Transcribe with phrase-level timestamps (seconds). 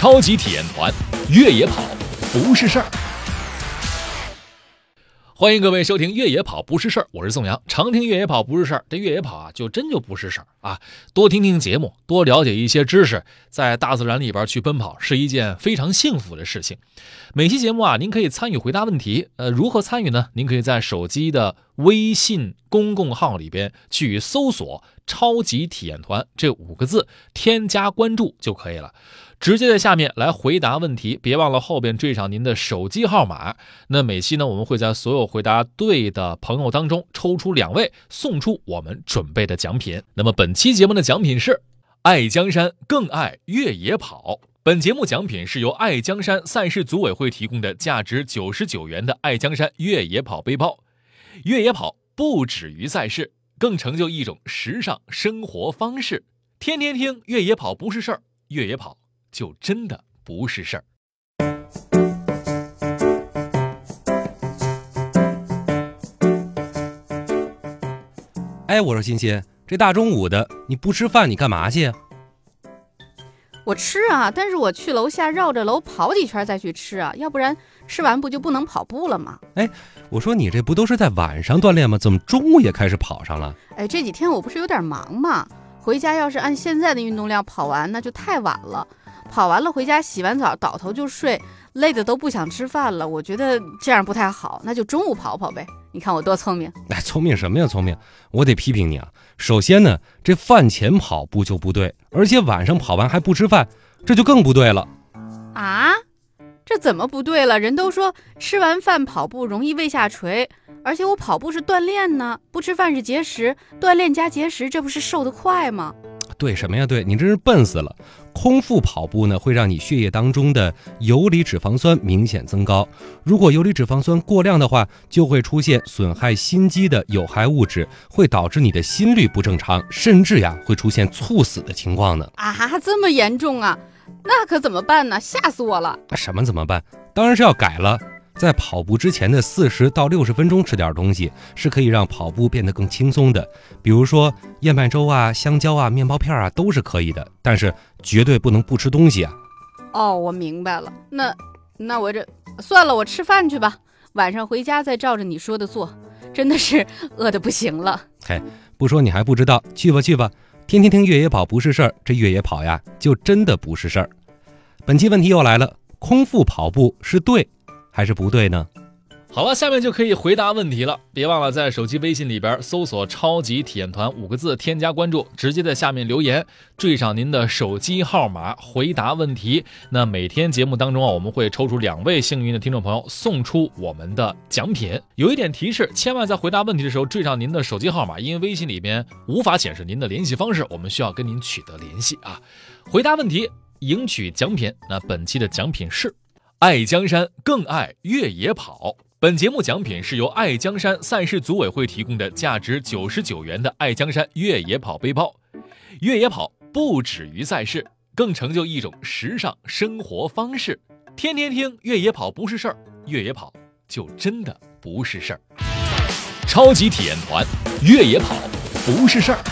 [0.00, 0.90] 超级体验团，
[1.28, 1.82] 越野跑
[2.32, 2.86] 不是事儿。
[5.34, 7.60] 欢迎各位收听《越野跑不是事儿》，我是宋阳。
[7.66, 10.80] 常听越野跑不是事儿，这越野跑啊，就真就不是事儿啊。
[11.12, 16.78] 多听听节目，多了解一些知识，在大自然里边去奔跑，是一件非常幸福的事情。
[17.34, 19.28] 每期节目啊，您可以参与回答问题。
[19.36, 20.28] 呃，如何参与呢？
[20.32, 28.94] 您可以在手机的微信公共号里边去搜索“超级体验团”这五个字，添加关注就可以了。
[29.38, 33.56] 直接在下面来回答问题，别忘了后边缀上您的手机号码。
[33.88, 40.02] 那每期呢，我们会在所有回答对的朋友当中抽出两位，送出我们准备的奖品。
[40.12, 41.62] 那么本期节目的奖品是
[42.02, 44.40] 爱江山更爱越野跑。
[44.62, 50.78] 本节目奖品是由爱江山赛事组委会提供的价值九十九元的爱江山越野跑背包。
[51.44, 56.24] 越野跑不止于赛事，更成就一种时尚生活方式。
[56.58, 58.98] 天天听越野跑不是事儿，越野跑。
[59.32, 60.84] 就真的不是事儿。
[68.66, 71.92] 哎，我说欣欣，这大中午的你不吃饭，你干嘛去呀？
[73.70, 79.38] 我吃啊，但是我去楼下绕着楼跑几圈再去吃啊，要不然吃完不就不能跑步了吗？
[79.54, 79.70] 哎，
[80.08, 81.96] 我说你这不都是在晚上锻炼吗？
[81.96, 83.54] 怎么中午也开始跑上了？
[83.76, 85.46] 哎，这几天我不是有点忙吗？
[85.78, 88.84] 回家要是按现在的运动量跑完，那就太晚了。
[89.30, 91.40] 跑完了回家洗完澡倒头就睡，
[91.74, 93.06] 累的都不想吃饭了。
[93.06, 95.64] 我觉得这样不太好，那就中午跑跑呗。
[95.92, 96.72] 你看我多聪明！
[96.88, 97.66] 哎，聪明什么呀？
[97.66, 97.96] 聪明！
[98.30, 99.08] 我得批评你啊。
[99.36, 103.68] 首先呢，这饭前跑步就不对，而且晚上跑完还不吃饭，
[104.06, 104.86] 这就更不对了。
[105.54, 105.92] 啊？
[106.64, 107.58] 这怎么不对了？
[107.58, 110.48] 人都说吃完饭跑步容易胃下垂，
[110.84, 115.92] 而且我跑步是锻炼呢，不吃饭是节食，锻炼加节食，这不是瘦得快吗？
[116.38, 116.86] 对什么呀？
[116.86, 117.94] 对你真是笨死了！
[118.32, 122.88] 空腹跑步呢，会让你血液当中的游离脂肪酸明显增高。
[123.22, 132.30] 如果游离脂肪酸过量的话，就会出现损害心肌的有害物质，会导致你的心率不正常，甚至呀会出现猝死的情况呢。
[132.36, 133.78] 啊，这么严重啊？
[134.24, 135.20] 那可怎么办呢？
[135.20, 135.98] 吓死我了！
[136.14, 136.82] 什么怎么办？
[137.14, 137.98] 当然是要改了。
[138.40, 143.46] 在跑步之前的四十到六十分钟吃点东西，是可以让跑步变得更轻松的。
[143.82, 147.28] 比如说燕麦粥啊、香蕉啊、面包片啊，都是可以的。
[147.42, 149.32] 但是绝对不能不吃东西啊！
[149.92, 150.90] 哦，我明白了。
[151.10, 151.34] 那
[151.76, 152.26] 那我这
[152.60, 153.76] 算了，我吃饭去吧。
[154.14, 155.94] 晚上回家再照着你说的做。
[156.32, 156.86] 真的是
[157.18, 158.00] 饿得不行了。
[158.24, 158.40] 嘿，
[158.78, 159.62] 不说你还不知道。
[159.74, 160.30] 去吧去吧，
[160.66, 161.94] 天天听越野跑不是事儿。
[162.02, 164.08] 这越野跑呀，就真的不是事儿。
[164.86, 167.46] 本期问题又来了：空腹跑步是对？
[167.90, 168.66] 还是不对呢？
[169.32, 170.98] 好了，下面就可以回答问题了。
[171.12, 176.44] 别忘了在手机微信里边搜索“超级体验团”五个字，添加关注，直接在下面留言，
[176.76, 179.64] 缀上您的手机号码，回答问题。
[179.88, 185.00] 那每天节目当中啊，我们会抽出两位幸运的听众朋友，送出我们的奖品。
[185.14, 192.40] 有一点提示，千万在回答问题的时候缀上您的手机号码，因为微信里边无法显示您的联系方式，我们需要跟您取得联系啊。
[192.86, 194.74] 回答问题，赢取奖品。
[194.88, 196.12] 那本期的奖品是。
[196.60, 198.94] 爱江山更爱越野跑。
[199.18, 205.34] 本节目奖品是由爱江山赛事组委会提供的价值九十九元的爱江山越野跑背包。
[206.02, 207.82] 越野跑不止于赛事，
[208.14, 210.78] 更成就一种时尚生活方式。
[211.16, 213.50] 天天听越野跑不是事儿，越野跑
[213.88, 215.40] 就真的不是事儿。
[216.46, 217.42] 超级体验团，
[217.82, 218.36] 越野跑
[218.84, 219.42] 不是事儿。